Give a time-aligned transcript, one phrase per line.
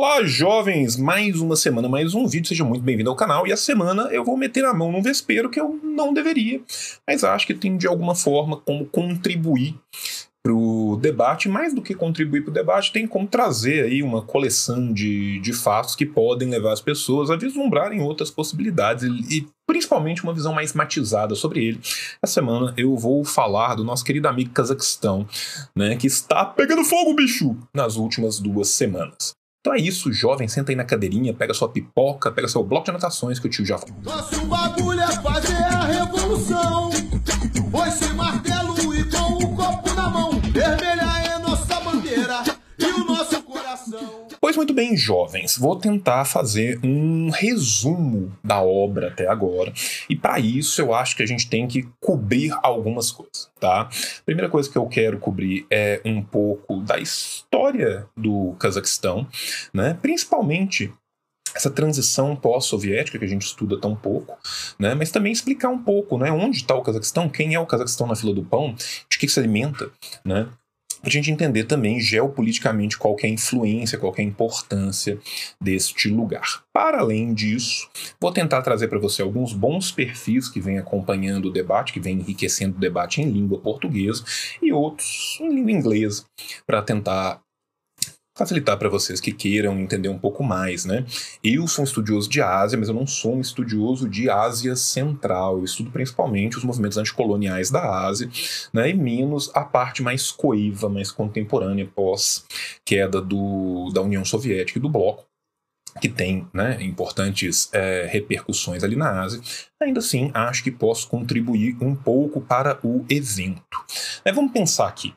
[0.00, 0.96] Olá, jovens!
[0.96, 2.46] Mais uma semana, mais um vídeo.
[2.46, 3.48] Seja muito bem-vindo ao canal.
[3.48, 6.60] E a semana eu vou meter a mão num vespeiro que eu não deveria,
[7.04, 9.74] mas acho que tem de alguma forma como contribuir
[10.40, 11.48] para o debate.
[11.48, 15.52] Mais do que contribuir para o debate, tem como trazer aí uma coleção de, de
[15.52, 20.54] fatos que podem levar as pessoas a vislumbrarem outras possibilidades e, e principalmente uma visão
[20.54, 21.80] mais matizada sobre ele.
[22.22, 25.26] Essa semana eu vou falar do nosso querido amigo Cazaquistão,
[25.74, 29.36] né, que está pegando fogo, bicho, nas últimas duas semanas.
[29.68, 32.90] Então é isso, jovem, senta aí na cadeirinha, pega sua pipoca, pega seu bloco de
[32.90, 33.94] anotações que o tio já falou.
[34.02, 36.97] Nosso bagulho é fazer a revolução.
[44.78, 49.72] Bem, jovens, vou tentar fazer um resumo da obra até agora.
[50.08, 53.88] E para isso eu acho que a gente tem que cobrir algumas coisas, tá?
[54.24, 59.26] Primeira coisa que eu quero cobrir é um pouco da história do Cazaquistão,
[59.74, 59.98] né?
[60.00, 60.92] Principalmente
[61.56, 64.38] essa transição pós-soviética que a gente estuda tão pouco,
[64.78, 64.94] né?
[64.94, 66.30] Mas também explicar um pouco, né?
[66.30, 67.28] Onde está o Cazaquistão?
[67.28, 68.76] Quem é o Cazaquistão na fila do pão?
[69.10, 69.90] De que se alimenta,
[70.24, 70.48] né?
[71.00, 75.18] Para a gente entender também geopoliticamente qual é a influência, qual é a importância
[75.60, 76.62] deste lugar.
[76.72, 77.88] Para além disso,
[78.20, 82.18] vou tentar trazer para você alguns bons perfis que vêm acompanhando o debate, que vêm
[82.18, 84.24] enriquecendo o debate em língua portuguesa
[84.60, 86.24] e outros em língua inglesa,
[86.66, 87.40] para tentar
[88.38, 91.04] facilitar para vocês que queiram entender um pouco mais, né?
[91.42, 95.58] Eu sou um estudioso de Ásia, mas eu não sou um estudioso de Ásia Central.
[95.58, 98.30] Eu estudo principalmente os movimentos anticoloniais da Ásia,
[98.72, 98.90] né?
[98.90, 102.44] E menos a parte mais coiva, mais contemporânea pós
[102.84, 105.26] queda do, da União Soviética e do Bloco
[106.00, 109.40] que tem né, importantes é, repercussões ali na Ásia,
[109.80, 113.84] ainda assim acho que posso contribuir um pouco para o evento.
[114.32, 115.12] Vamos pensar aqui.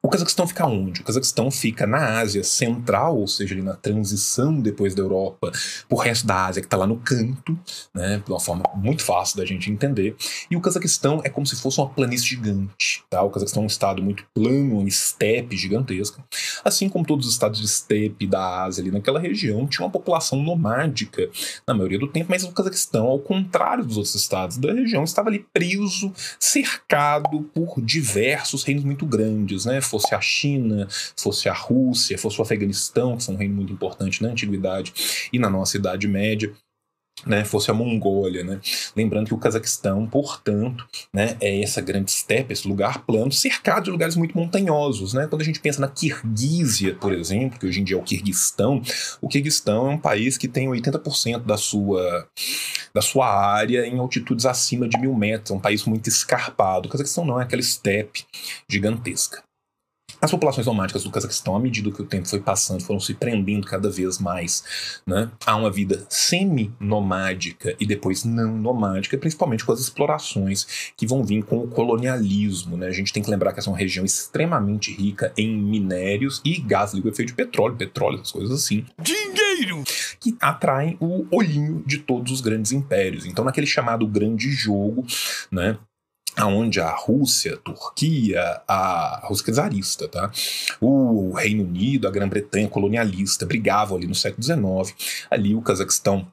[0.00, 1.00] O Cazaquistão fica onde?
[1.00, 5.50] O Cazaquistão fica na Ásia Central, ou seja, ali na transição depois da Europa
[5.88, 7.58] para o resto da Ásia, que está lá no canto,
[7.92, 10.14] né, de uma forma muito fácil da gente entender.
[10.48, 13.02] E o Cazaquistão é como se fosse uma planície gigante.
[13.10, 13.20] Tá?
[13.22, 16.22] O Cazaquistão é um estado muito plano, uma estepe gigantesca.
[16.64, 20.40] Assim como todos os estados de estepe da Ásia ali naquela região, tinha uma população
[20.40, 21.28] nomádica
[21.66, 25.28] na maioria do tempo, mas o Cazaquistão, ao contrário dos outros estados da região, estava
[25.28, 29.80] ali preso, cercado por diversos reinos muito grandes, né?
[29.88, 34.22] Fosse a China, fosse a Rússia, fosse o Afeganistão, que foi um reino muito importante
[34.22, 34.92] na Antiguidade
[35.32, 36.52] e na nossa Idade Média.
[37.26, 38.60] Né, fosse a Mongólia, né?
[38.94, 43.90] Lembrando que o Cazaquistão, portanto, né, é essa grande steppe, esse lugar plano, cercado de
[43.90, 45.26] lugares muito montanhosos, né?
[45.26, 48.80] Quando a gente pensa na Kirguísia, por exemplo, que hoje em dia é o Kirguistão,
[49.20, 52.28] o Kirguistão é um país que tem 80% da sua,
[52.94, 56.86] da sua área em altitudes acima de mil metros, é um país muito escarpado.
[56.86, 58.24] O Cazaquistão não é aquela steppe
[58.70, 59.47] gigantesca.
[60.20, 63.66] As populações nomádicas do Cazaquistão, à medida que o tempo foi passando, foram se prendendo
[63.66, 69.78] cada vez mais né, a uma vida semi-nomádica e depois não nomádica, principalmente com as
[69.78, 72.76] explorações que vão vir com o colonialismo.
[72.76, 72.88] Né?
[72.88, 76.58] A gente tem que lembrar que essa é uma região extremamente rica em minérios e
[76.60, 78.84] gás liquefeito de petróleo, petróleo, essas coisas assim.
[79.00, 79.84] Dinheiro!
[80.18, 83.24] Que atraem o olhinho de todos os grandes impérios.
[83.24, 85.06] Então, naquele chamado grande jogo,
[85.50, 85.78] né,
[86.38, 90.30] aonde a Rússia, a Turquia, a Rússia czarista, tá?
[90.80, 95.26] o Reino Unido, a Grã-Bretanha colonialista brigavam ali no século XIX.
[95.30, 96.26] Ali o Cazaquistão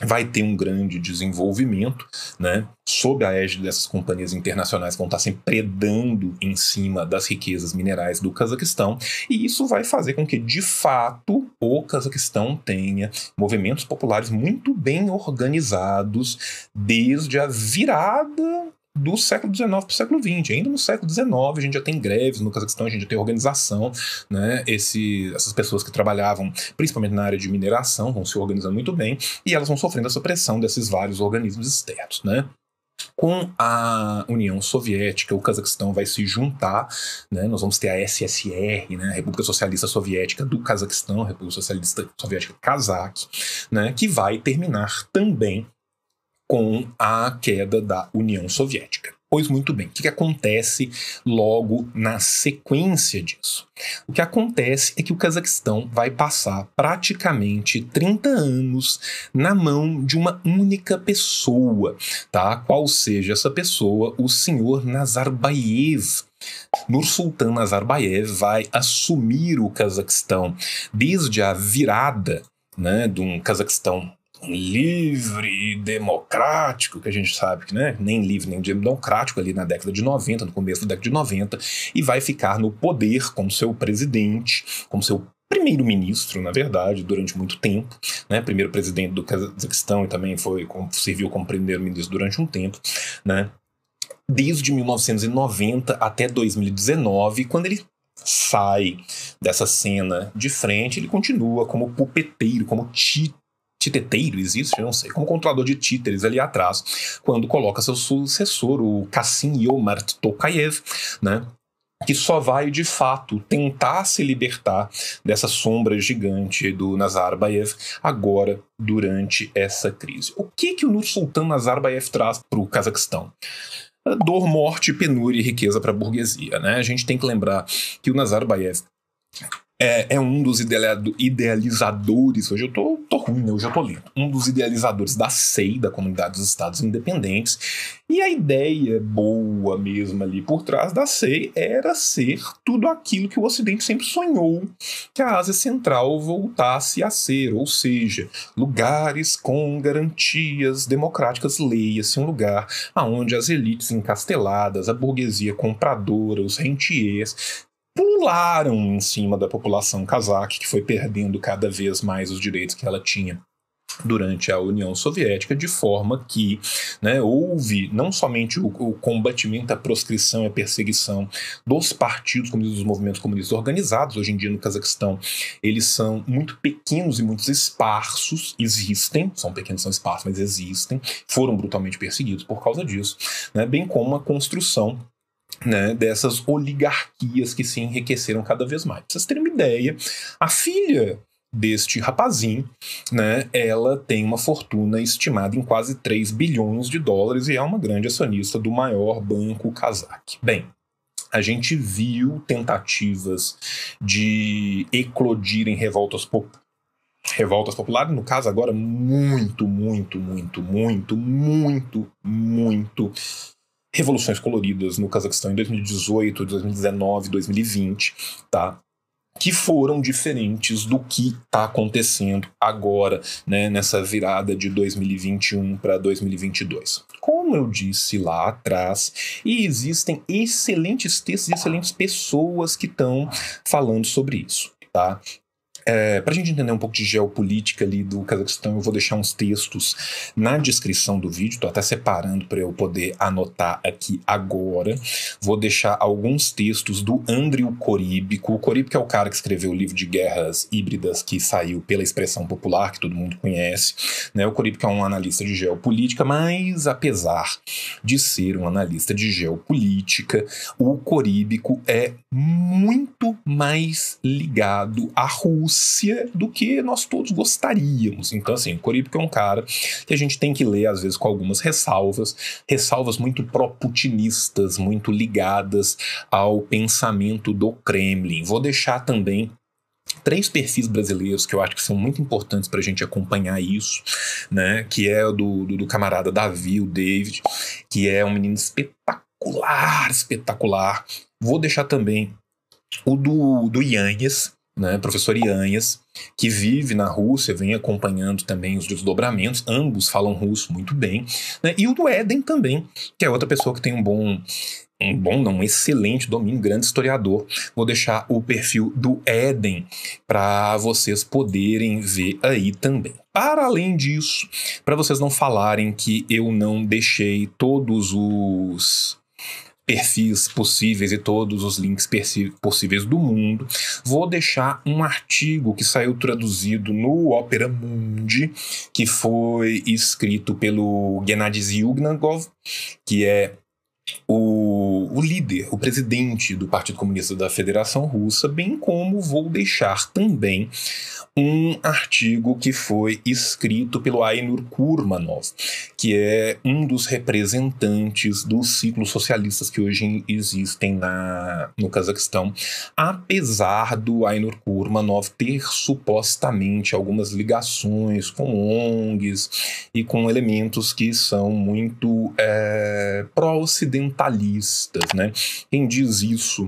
[0.00, 2.06] vai ter um grande desenvolvimento,
[2.38, 7.26] né, sob a égide dessas companhias internacionais que vão estar sempre predando em cima das
[7.26, 8.96] riquezas minerais do Cazaquistão,
[9.28, 15.10] e isso vai fazer com que, de fato, o Cazaquistão tenha movimentos populares muito bem
[15.10, 20.50] organizados desde a virada do século XIX para o século XX.
[20.50, 23.18] Ainda no século XIX a gente já tem greves no Cazaquistão, a gente já tem
[23.18, 23.92] organização,
[24.28, 24.62] né?
[24.66, 29.18] Esse, essas pessoas que trabalhavam principalmente na área de mineração vão se organizando muito bem
[29.44, 32.48] e elas vão sofrendo essa pressão desses vários organismos externos, né?
[33.16, 36.88] Com a União Soviética, o Cazaquistão vai se juntar,
[37.30, 37.46] né?
[37.48, 39.10] nós vamos ter a SSR, né?
[39.10, 43.26] a República Socialista Soviética do Cazaquistão, a República Socialista Soviética Kazakh,
[43.70, 43.92] né?
[43.92, 45.66] que vai terminar também
[46.48, 49.18] com a queda da União Soviética.
[49.30, 50.90] Pois muito bem, o que, que, acontece
[51.24, 53.68] logo na sequência disso?
[54.06, 58.98] O que acontece é que o Cazaquistão vai passar praticamente 30 anos
[59.34, 61.94] na mão de uma única pessoa,
[62.32, 62.56] tá?
[62.56, 66.22] Qual seja essa pessoa, o senhor Nazarbayev.
[66.88, 70.56] Nursultan Nazarbayev vai assumir o Cazaquistão
[70.94, 72.42] desde a virada
[72.78, 74.10] né, de um Cazaquistão
[74.42, 79.64] livre e democrático, que a gente sabe que né, nem livre nem democrático ali na
[79.64, 81.58] década de 90, no começo da década de 90,
[81.94, 87.58] e vai ficar no poder como seu presidente, como seu primeiro-ministro, na verdade, durante muito
[87.58, 87.98] tempo,
[88.28, 88.40] né?
[88.40, 92.78] Primeiro presidente do Cazaquistão e também foi serviu como primeiro-ministro durante um tempo,
[93.24, 93.50] né?
[94.30, 97.82] Desde 1990 até 2019, quando ele
[98.14, 98.98] sai
[99.40, 103.34] dessa cena de frente, ele continua como pupeteiro, como ti
[103.80, 104.80] titeteiro, existe?
[104.80, 110.14] Não sei, como controlador de títeres ali atrás, quando coloca seu sucessor, o Kassim Yomart
[110.20, 110.80] Tokayev,
[111.22, 111.46] né?
[112.06, 114.88] que só vai de fato tentar se libertar
[115.24, 120.32] dessa sombra gigante do Nazarbayev agora durante essa crise.
[120.36, 123.32] O que que o Nursultan Nazarbayev traz para o Cazaquistão?
[124.24, 126.58] Dor, morte, penúria e riqueza para a burguesia.
[126.60, 126.76] Né?
[126.76, 127.66] A gente tem que lembrar
[128.00, 128.80] que o Nazarbayev
[129.80, 133.52] é, é, um dos idealizadores, hoje eu tô, tô ruim, né?
[133.52, 138.20] hoje eu tô lento, um dos idealizadores da SEI, da Comunidade dos Estados Independentes, e
[138.20, 143.44] a ideia boa mesmo ali por trás da SEI era ser tudo aquilo que o
[143.44, 144.66] Ocidente sempre sonhou
[145.14, 152.26] que a Ásia Central voltasse a ser, ou seja, lugares com garantias democráticas, leia-se um
[152.26, 152.66] lugar
[152.96, 157.67] onde as elites encasteladas, a burguesia compradora, os rentiers,
[157.98, 162.86] pularam em cima da população cazaque, que foi perdendo cada vez mais os direitos que
[162.86, 163.42] ela tinha
[164.04, 166.60] durante a União Soviética, de forma que
[167.02, 171.28] né, houve não somente o, o, combatimento, a proscrição e a perseguição
[171.66, 175.18] dos partidos comunistas, dos movimentos comunistas organizados, hoje em dia no Cazaquistão
[175.60, 181.56] eles são muito pequenos e muito esparsos, existem, são pequenos, são esparsos, mas existem, foram
[181.56, 183.16] brutalmente perseguidos por causa disso,
[183.52, 185.00] né, bem como a construção
[185.64, 189.00] né, dessas oligarquias que se enriqueceram cada vez mais.
[189.00, 189.96] Pra vocês terem uma ideia,
[190.38, 191.18] a filha
[191.52, 192.68] deste rapazinho,
[193.10, 197.78] né, ela tem uma fortuna estimada em quase 3 bilhões de dólares e é uma
[197.78, 200.38] grande acionista do maior banco cazaque.
[200.42, 200.66] Bem,
[201.32, 203.58] a gente viu tentativas
[204.00, 206.68] de eclodirem revoltas populares
[207.34, 213.12] revoltas populares, no caso agora muito, muito, muito, muito, muito, muito
[213.94, 218.14] revoluções coloridas no Cazaquistão em 2018, 2019, 2020,
[218.50, 218.80] tá?
[219.38, 227.04] que foram diferentes do que está acontecendo agora, né, nessa virada de 2021 para 2022.
[227.20, 233.30] Como eu disse lá atrás, e existem excelentes textos e excelentes pessoas que estão
[233.64, 235.20] falando sobre isso, tá?
[235.88, 239.16] É, para a gente entender um pouco de geopolítica ali do Cazaquistão, eu vou deixar
[239.16, 239.96] uns textos
[240.36, 244.94] na descrição do vídeo, estou até separando para eu poder anotar aqui agora.
[245.40, 248.52] Vou deixar alguns textos do Andrew Coríbico.
[248.52, 252.02] O Coríbico é o cara que escreveu o livro de guerras híbridas que saiu pela
[252.02, 253.94] expressão popular, que todo mundo conhece.
[254.34, 254.46] Né?
[254.46, 257.50] O Coríbico é um analista de geopolítica, mas apesar
[258.04, 260.44] de ser um analista de geopolítica,
[260.78, 268.32] o Coríbico é muito mais ligado à Rússia Rússia do que nós todos gostaríamos.
[268.32, 269.62] Então, assim, Corípico é um cara
[270.06, 275.12] que a gente tem que ler, às vezes, com algumas ressalvas, ressalvas muito pró-putinistas, muito
[275.12, 275.96] ligadas
[276.30, 278.42] ao pensamento do Kremlin.
[278.42, 279.52] Vou deixar também
[280.24, 284.02] três perfis brasileiros que eu acho que são muito importantes para a gente acompanhar isso,
[284.50, 284.84] né?
[284.84, 287.42] Que é o do, do, do, camarada Davi, o David,
[287.88, 291.04] que é um menino espetacular, espetacular.
[291.40, 292.34] Vou deixar também
[293.04, 293.82] o do, do
[294.78, 296.00] né, professor Ianhas,
[296.36, 301.26] que vive na Rússia, vem acompanhando também os desdobramentos, ambos falam russo muito bem,
[301.62, 302.86] né, e o do Éden também,
[303.18, 304.40] que é outra pessoa que tem um bom
[305.00, 307.46] um bom, não, um excelente domínio, grande historiador.
[307.74, 309.86] Vou deixar o perfil do Éden
[310.26, 313.14] para vocês poderem ver aí também.
[313.32, 314.48] Para além disso,
[314.84, 319.16] para vocês não falarem que eu não deixei todos os
[319.88, 322.06] perfis possíveis e todos os links
[322.60, 323.66] possíveis do mundo.
[324.04, 328.52] Vou deixar um artigo que saiu traduzido no Opera Mundi,
[328.92, 332.48] que foi escrito pelo Gennady Zyugnagov,
[333.06, 333.54] que é
[334.26, 340.10] o, o, líder, o presidente do Partido Comunista da Federação Russa, bem como vou deixar
[340.12, 340.68] também
[341.38, 345.46] um artigo que foi escrito pelo Ainur Kurmanov,
[345.96, 352.52] que é um dos representantes dos ciclos socialistas que hoje existem na, no Cazaquistão,
[352.96, 361.50] apesar do Ainur Kurmanov ter supostamente algumas ligações com ONGs e com elementos que são
[361.50, 365.12] muito é, pró-ocidentalistas.
[365.14, 365.32] Né?
[365.70, 366.66] Quem diz isso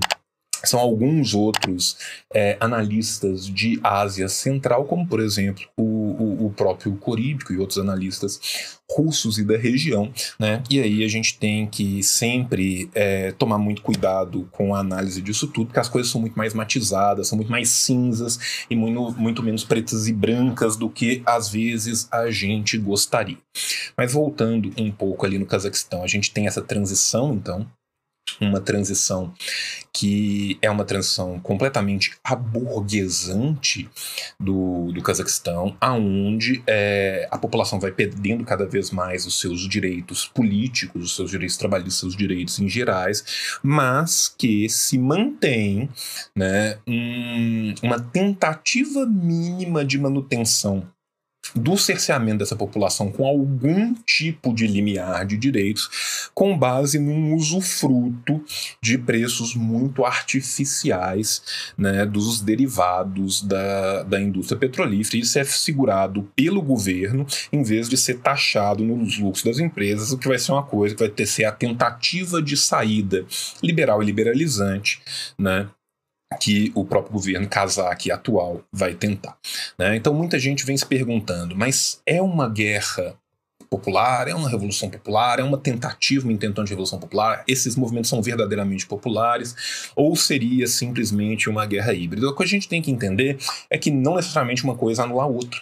[0.63, 1.97] são alguns outros
[2.33, 7.79] é, analistas de Ásia Central, como por exemplo o, o, o próprio Coríbico e outros
[7.79, 10.61] analistas russos e da região, né?
[10.69, 15.47] E aí a gente tem que sempre é, tomar muito cuidado com a análise disso
[15.47, 19.41] tudo, porque as coisas são muito mais matizadas, são muito mais cinzas e muito, muito
[19.41, 23.37] menos pretas e brancas do que às vezes a gente gostaria.
[23.97, 27.65] Mas voltando um pouco ali no Cazaquistão, a gente tem essa transição, então,
[28.39, 29.33] uma transição
[29.93, 33.89] que é uma transição completamente aburguesante
[34.39, 40.25] do, do Cazaquistão, aonde é, a população vai perdendo cada vez mais os seus direitos
[40.25, 45.89] políticos, os seus direitos trabalhistas, os seus direitos em gerais, mas que se mantém
[46.35, 50.87] né, um, uma tentativa mínima de manutenção
[51.55, 58.43] do cerceamento dessa população com algum tipo de limiar de direitos, com base num usufruto
[58.81, 61.41] de preços muito artificiais
[61.77, 65.17] né, dos derivados da, da indústria petrolífera.
[65.17, 70.17] Isso é segurado pelo governo, em vez de ser taxado nos lucros das empresas, o
[70.17, 73.25] que vai ser uma coisa que vai ter ser a tentativa de saída
[73.61, 75.01] liberal e liberalizante
[75.37, 75.67] né,
[76.41, 79.37] que o próprio governo Kazakh atual vai tentar.
[79.77, 79.95] Né?
[79.95, 83.15] Então muita gente vem se perguntando, mas é uma guerra
[83.69, 88.09] popular, é uma revolução popular, é uma tentativa, uma intentão de revolução popular, esses movimentos
[88.09, 89.55] são verdadeiramente populares,
[89.95, 92.27] ou seria simplesmente uma guerra híbrida?
[92.27, 93.37] O que a gente tem que entender
[93.69, 95.61] é que não necessariamente uma coisa anula a outra.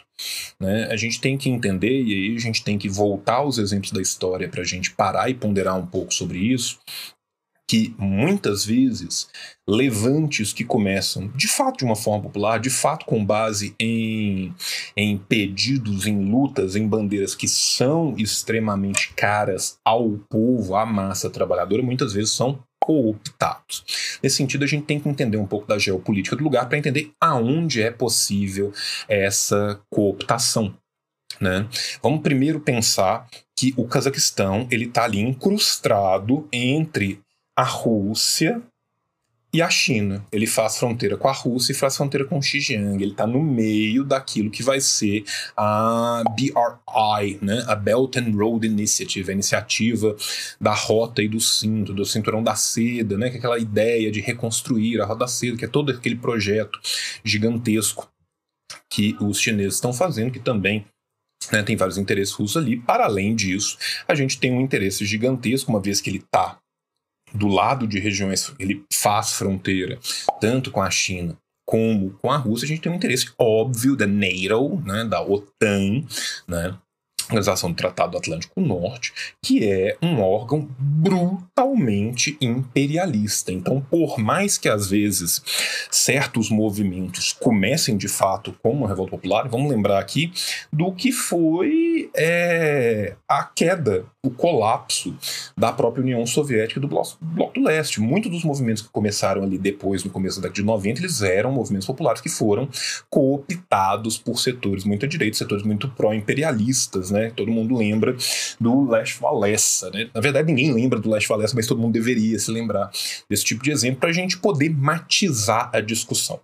[0.60, 0.88] Né?
[0.90, 4.02] A gente tem que entender, e aí a gente tem que voltar aos exemplos da
[4.02, 6.80] história para a gente parar e ponderar um pouco sobre isso,
[7.70, 9.30] que muitas vezes
[9.70, 14.52] levantes que começam de fato de uma forma popular, de fato com base em,
[14.98, 21.84] em pedidos, em lutas, em bandeiras que são extremamente caras ao povo, à massa trabalhadora,
[21.84, 24.18] muitas vezes são cooptados.
[24.24, 27.12] Nesse sentido, a gente tem que entender um pouco da geopolítica do lugar para entender
[27.22, 28.74] aonde é possível
[29.08, 30.74] essa cooptação.
[31.40, 31.68] Né?
[32.02, 37.22] Vamos primeiro pensar que o Cazaquistão ele está ali incrustado entre
[37.60, 38.62] a Rússia
[39.54, 40.26] e a China.
[40.32, 43.04] Ele faz fronteira com a Rússia e faz fronteira com o Xinjiang.
[43.04, 45.26] Ele está no meio daquilo que vai ser
[45.58, 47.66] a BRI, né?
[47.68, 50.16] a Belt and Road Initiative, a iniciativa
[50.62, 53.30] da rota e do cinto, do cinturão da seda, né?
[53.30, 56.80] que é aquela ideia de reconstruir a rota da seda, que é todo aquele projeto
[57.26, 58.10] gigantesco
[58.90, 60.86] que os chineses estão fazendo, que também
[61.52, 62.80] né, tem vários interesses russos ali.
[62.80, 66.58] Para além disso, a gente tem um interesse gigantesco, uma vez que ele está
[67.34, 70.00] do lado de regiões, ele faz fronteira
[70.40, 74.08] tanto com a China como com a Rússia, a gente tem um interesse óbvio da
[74.08, 76.04] NATO, né, da OTAN,
[76.48, 76.76] né,
[77.30, 79.14] Organização do Tratado Atlântico Norte,
[79.46, 83.52] que é um órgão brutalmente imperialista.
[83.52, 85.40] Então, por mais que às vezes
[85.92, 90.32] certos movimentos comecem de fato como uma revolta popular, vamos lembrar aqui
[90.74, 95.16] do que foi é, a queda, o colapso
[95.56, 98.02] da própria União Soviética e do Bloco, do Leste.
[98.02, 101.52] Muitos dos movimentos que começaram ali depois, no começo da década de 90, eles eram
[101.52, 102.68] movimentos populares que foram
[103.08, 107.32] cooptados por setores muito à direita, setores muito pró-imperialistas, né?
[107.36, 108.16] Todo mundo lembra
[108.60, 110.10] do Leste Walesa, né?
[110.14, 112.90] Na verdade, ninguém lembra do Leste Walesa, mas todo mundo deveria se lembrar
[113.30, 116.40] desse tipo de exemplo para a gente poder matizar a discussão.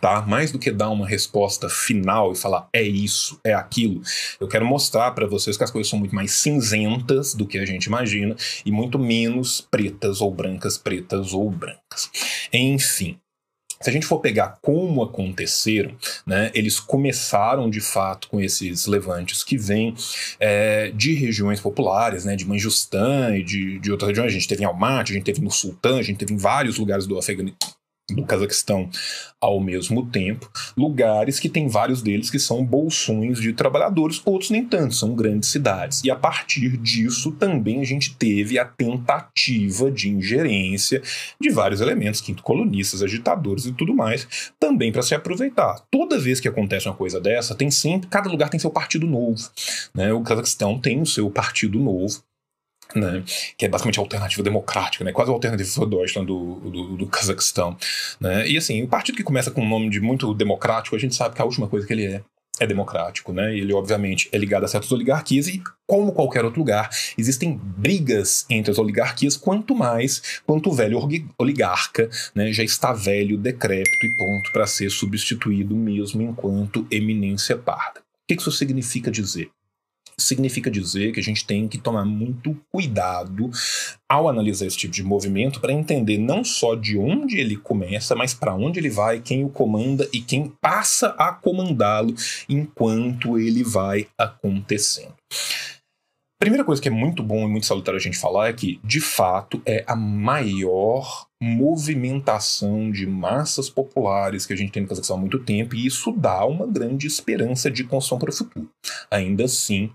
[0.00, 0.22] Tá?
[0.22, 4.00] Mais do que dar uma resposta final e falar é isso, é aquilo,
[4.40, 7.66] eu quero mostrar para vocês que as coisas são muito mais cinzentas do que a
[7.66, 12.10] gente imagina e muito menos pretas ou brancas, pretas ou brancas.
[12.52, 13.18] Enfim,
[13.80, 19.44] se a gente for pegar como aconteceram, né, eles começaram de fato com esses levantes
[19.44, 19.94] que vêm
[20.40, 24.30] é, de regiões populares, né, de Manjustã e de, de outras regiões.
[24.30, 26.76] A gente teve em Almaty, a gente teve no Sultã, a gente teve em vários
[26.76, 27.77] lugares do Afeganistão
[28.10, 28.88] do Cazaquistão
[29.40, 34.64] ao mesmo tempo, lugares que tem vários deles que são bolsões de trabalhadores, outros nem
[34.64, 36.02] tanto, são grandes cidades.
[36.02, 41.02] E a partir disso também a gente teve a tentativa de ingerência
[41.40, 45.84] de vários elementos, quinto colonistas, agitadores e tudo mais, também para se aproveitar.
[45.90, 49.38] Toda vez que acontece uma coisa dessa, tem sempre, cada lugar tem seu partido novo.
[49.94, 50.12] Né?
[50.12, 52.22] O Cazaquistão tem o seu partido novo,
[52.94, 53.22] né,
[53.56, 57.06] que é basicamente a alternativa democrática, né, quase a alternativa for Deutschland do, do, do
[57.06, 57.76] Cazaquistão.
[58.20, 61.14] Né, e assim, um partido que começa com um nome de muito democrático, a gente
[61.14, 62.22] sabe que a última coisa que ele é
[62.60, 63.56] é democrático, né?
[63.56, 68.70] Ele obviamente é ligado a certas oligarquias e, como qualquer outro lugar, existem brigas entre
[68.70, 70.98] as oligarquias, quanto mais quanto o velho
[71.38, 78.00] oligarca, né, já está velho, decrépito e ponto para ser substituído mesmo enquanto eminência parda.
[78.00, 79.50] O que isso significa dizer?
[80.18, 83.50] Significa dizer que a gente tem que tomar muito cuidado
[84.08, 88.34] ao analisar esse tipo de movimento para entender não só de onde ele começa, mas
[88.34, 92.14] para onde ele vai, quem o comanda e quem passa a comandá-lo
[92.48, 95.14] enquanto ele vai acontecendo.
[96.40, 99.00] Primeira coisa que é muito bom e muito salutar a gente falar é que, de
[99.00, 105.20] fato, é a maior movimentação de massas populares que a gente tem no Cazaquistão há
[105.20, 108.70] muito tempo, e isso dá uma grande esperança de construção para o futuro.
[109.10, 109.90] Ainda assim,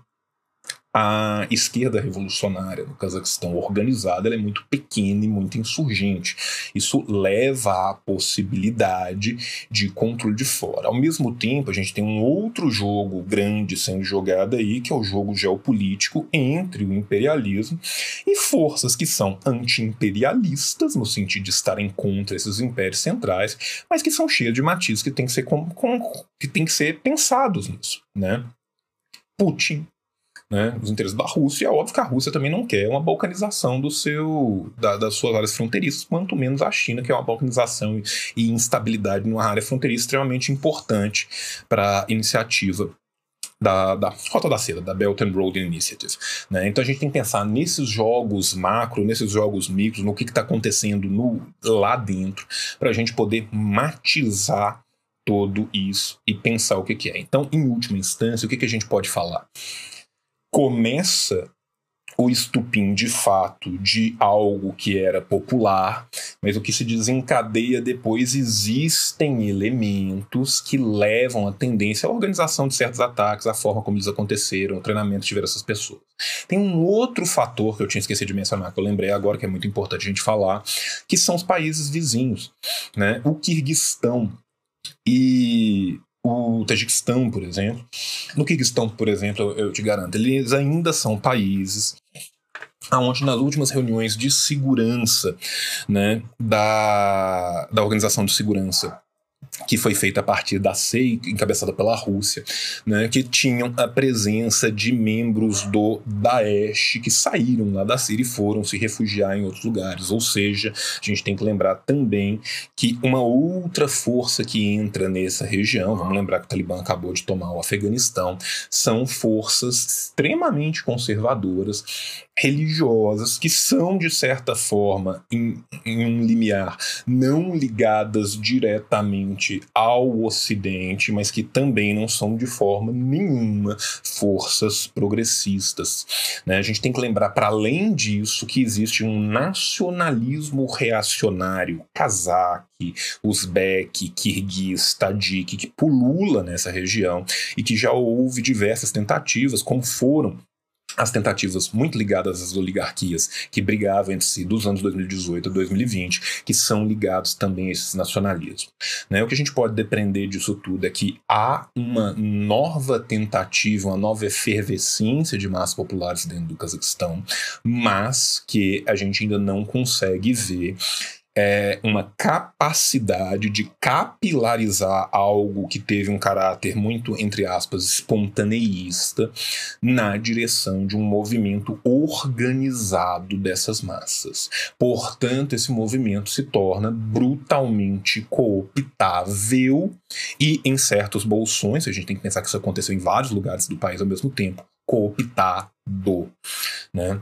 [0.96, 6.36] a esquerda revolucionária no Cazaquistão organizada é muito pequena e muito insurgente.
[6.72, 10.86] Isso leva à possibilidade de controle de fora.
[10.86, 14.96] Ao mesmo tempo, a gente tem um outro jogo grande sendo jogado aí, que é
[14.96, 17.80] o jogo geopolítico entre o imperialismo
[18.24, 24.12] e forças que são anti-imperialistas, no sentido de estarem contra esses impérios centrais, mas que
[24.12, 26.00] são cheias de matizes que tem que ser, com, com,
[26.38, 28.00] que tem que ser pensados nisso.
[28.16, 28.44] Né?
[29.36, 29.84] Putin
[30.54, 31.66] né, os interesses da Rússia.
[31.66, 35.34] É óbvio que a Rússia também não quer uma balcanização do seu, da, das suas
[35.34, 38.00] áreas fronteiriças, quanto menos a China, que é uma balcanização
[38.36, 41.28] e instabilidade numa área fronteiriça extremamente importante
[41.68, 42.88] para a iniciativa
[43.60, 46.14] da, da, Rota da Seda, da Belt and Road Initiative.
[46.48, 46.68] Né?
[46.68, 50.42] Então a gente tem que pensar nesses jogos macro, nesses jogos micros, no que está
[50.42, 52.46] acontecendo no, lá dentro,
[52.78, 54.84] para a gente poder matizar
[55.24, 57.18] todo isso e pensar o que, que é.
[57.18, 59.48] Então, em última instância, o que, que a gente pode falar?
[60.54, 61.50] Começa
[62.16, 66.08] o estupim de fato de algo que era popular,
[66.40, 72.76] mas o que se desencadeia depois existem elementos que levam a tendência à organização de
[72.76, 76.02] certos ataques, a forma como eles aconteceram, o treinamento de diversas pessoas.
[76.46, 79.44] Tem um outro fator que eu tinha esquecido de mencionar, que eu lembrei agora, que
[79.44, 80.62] é muito importante a gente falar,
[81.08, 82.52] que são os países vizinhos.
[82.96, 83.20] Né?
[83.24, 84.32] O Kirguistão
[85.04, 87.84] e o Tajiquistão, por exemplo.
[88.34, 91.96] No Kirguistão, por exemplo, eu te garanto, eles ainda são países
[92.90, 95.36] aonde nas últimas reuniões de segurança
[95.88, 99.00] né, da, da Organização de Segurança
[99.66, 102.44] que foi feita a partir da SEI, encabeçada pela Rússia,
[102.84, 108.26] né, que tinham a presença de membros do Daesh que saíram lá da Síria e
[108.26, 110.10] foram se refugiar em outros lugares.
[110.10, 112.40] Ou seja, a gente tem que lembrar também
[112.76, 117.22] que uma outra força que entra nessa região, vamos lembrar que o Talibã acabou de
[117.22, 118.36] tomar o Afeganistão,
[118.70, 121.84] são forças extremamente conservadoras
[122.36, 126.76] religiosas que são, de certa forma, em, em, um limiar,
[127.06, 129.33] não ligadas diretamente
[129.74, 136.06] ao Ocidente, mas que também não são de forma nenhuma forças progressistas.
[136.46, 136.56] Né?
[136.56, 144.08] A gente tem que lembrar, para além disso, que existe um nacionalismo reacionário, cazaque, uzbek,
[144.10, 147.24] kirguiz, tadjik, que pulula nessa região
[147.56, 150.38] e que já houve diversas tentativas, como foram
[150.96, 156.42] as tentativas muito ligadas às oligarquias que brigavam entre si dos anos 2018 a 2020,
[156.44, 158.68] que são ligados também a esses nacionalismos.
[159.08, 159.22] Né?
[159.22, 163.96] O que a gente pode depreender disso tudo é que há uma nova tentativa, uma
[163.96, 167.22] nova efervescência de massas populares dentro do Cazaquistão,
[167.62, 170.76] mas que a gente ainda não consegue ver
[171.36, 179.30] é uma capacidade de capilarizar algo que teve um caráter muito, entre aspas, espontaneísta
[179.82, 184.48] na direção de um movimento organizado dessas massas.
[184.78, 189.92] Portanto, esse movimento se torna brutalmente cooptável
[190.38, 193.66] e, em certos bolsões, a gente tem que pensar que isso aconteceu em vários lugares
[193.66, 195.70] do país ao mesmo tempo, cooptado.
[196.92, 197.20] Né?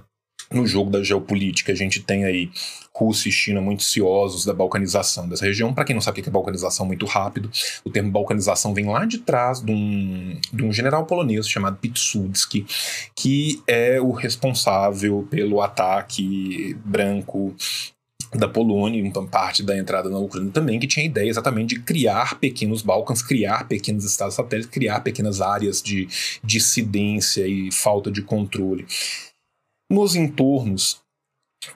[0.53, 1.73] No jogo da geopolítica.
[1.73, 2.51] A gente tem aí
[2.95, 5.73] Rússia e China muito ciosos da balcanização dessa região.
[5.73, 7.51] Para quem não sabe o que é balcanização, muito rápido,
[7.85, 12.67] o termo balcanização vem lá de trás de um, de um general polonês chamado Pilsudski,
[13.17, 17.55] que é o responsável pelo ataque branco
[18.35, 21.83] da Polônia, então parte da entrada na Ucrânia também, que tinha a ideia exatamente de
[21.83, 26.09] criar pequenos Balcãs, criar pequenos estados satélites, criar pequenas áreas de
[26.43, 28.87] dissidência e falta de controle
[29.93, 31.03] nos entornos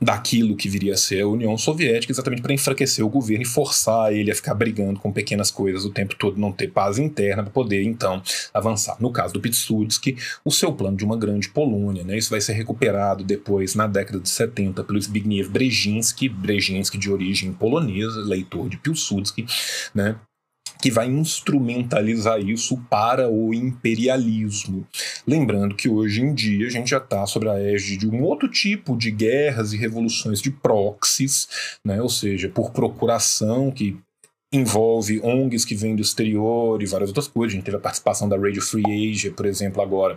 [0.01, 4.13] daquilo que viria a ser a União Soviética, exatamente para enfraquecer o governo e forçar
[4.13, 7.53] ele a ficar brigando com pequenas coisas o tempo todo, não ter paz interna para
[7.53, 8.21] poder então
[8.53, 8.97] avançar.
[8.99, 12.19] No caso do Pilsudski, o seu plano de uma grande Polônia, né?
[12.19, 17.53] Isso vai ser recuperado depois na década de 70 pelo Zbigniew Brzezinski, Brzezinski de origem
[17.53, 19.47] polonesa, leitor de Pilsudski,
[19.95, 20.17] né?
[20.81, 24.87] Que vai instrumentalizar isso para o imperialismo.
[25.27, 28.49] Lembrando que hoje em dia a gente já está sobre a égide de um outro
[28.49, 31.49] tipo de guerras e revoluções de proxies,
[31.85, 32.01] né?
[32.01, 33.97] ou seja, por procuração, que
[34.53, 37.53] envolve ONGs que vêm do exterior e várias outras coisas.
[37.53, 40.17] A gente teve a participação da Radio Free Asia, por exemplo, agora,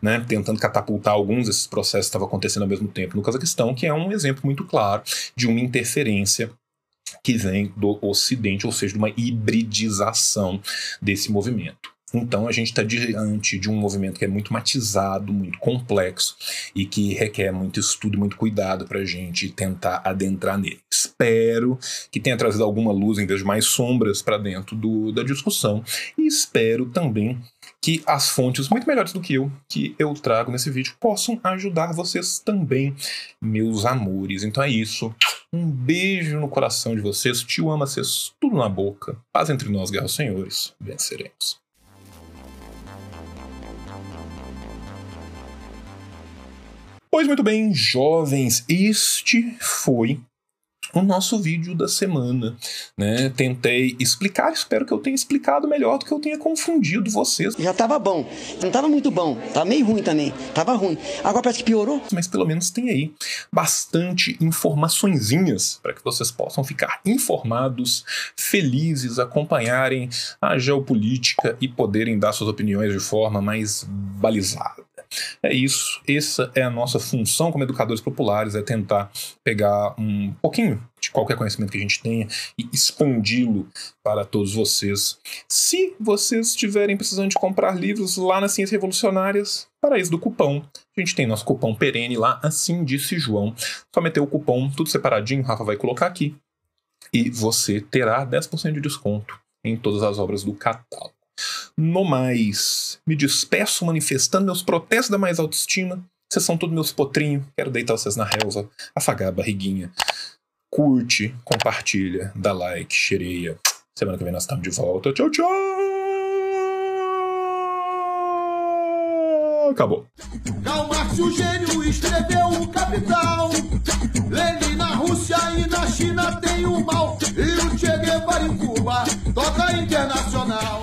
[0.00, 3.86] né, tentando catapultar alguns desses processos que estavam acontecendo ao mesmo tempo no Cazaquistão, que
[3.86, 5.02] é um exemplo muito claro
[5.36, 6.50] de uma interferência
[7.22, 10.60] que vem do Ocidente, ou seja, de uma hibridização
[11.00, 11.96] desse movimento.
[12.14, 16.36] Então a gente está diante de um movimento que é muito matizado, muito complexo
[16.74, 20.80] e que requer muito estudo muito cuidado para a gente tentar adentrar nele.
[20.90, 21.78] Espero
[22.10, 25.82] que tenha trazido alguma luz em vez de mais sombras para dentro do, da discussão
[26.16, 27.38] e espero também
[27.86, 31.92] que as fontes muito melhores do que eu, que eu trago nesse vídeo, possam ajudar
[31.92, 32.96] vocês também,
[33.40, 34.42] meus amores.
[34.42, 35.14] Então é isso.
[35.52, 37.44] Um beijo no coração de vocês.
[37.44, 39.16] Tio ama vocês tudo na boca.
[39.32, 40.74] Paz entre nós, guerra senhores.
[40.80, 41.60] Venceremos.
[47.08, 50.20] Pois muito bem, jovens, este foi
[51.00, 52.56] o nosso vídeo da semana.
[52.96, 53.28] Né?
[53.30, 57.54] Tentei explicar, espero que eu tenha explicado melhor do que eu tenha confundido vocês.
[57.58, 58.28] Já tava bom,
[58.62, 60.96] não tava muito bom, tava meio ruim também, tava ruim.
[61.22, 62.02] Agora parece que piorou.
[62.12, 63.12] Mas pelo menos tem aí
[63.52, 68.04] bastante informaçõezinhas para que vocês possam ficar informados,
[68.36, 70.08] felizes, acompanharem
[70.40, 74.85] a geopolítica e poderem dar suas opiniões de forma mais balizada.
[75.42, 79.10] É isso, essa é a nossa função como educadores populares, é tentar
[79.44, 82.26] pegar um pouquinho de qualquer conhecimento que a gente tenha
[82.58, 83.68] e expandi-lo
[84.02, 85.18] para todos vocês.
[85.48, 90.62] Se vocês estiverem precisando de comprar livros lá nas Ciências Revolucionárias, paraíso do cupom.
[90.96, 93.54] A gente tem nosso cupom perene lá, assim disse João.
[93.94, 96.34] Só meter o cupom, tudo separadinho, Rafa vai colocar aqui.
[97.12, 101.15] E você terá 10% de desconto em todas as obras do catálogo.
[101.76, 106.02] No mais, me despeço manifestando meus protestos da mais autoestima.
[106.32, 107.44] Vocês são todos meus potrinhos.
[107.56, 109.92] Quero deitar vocês na relva, afagar a barriguinha.
[110.72, 113.58] Curte, compartilha, dá like, xereia.
[113.96, 115.12] Semana que vem nós estamos de volta.
[115.12, 115.46] Tchau, tchau!
[119.70, 120.06] Acabou.
[120.64, 123.50] Karl Marx, o gênio, escreveu o Capital.
[124.30, 127.18] Lenin na Rússia e na China tem o mal.
[127.36, 130.82] E o Che Guevara em Cuba toca internacional.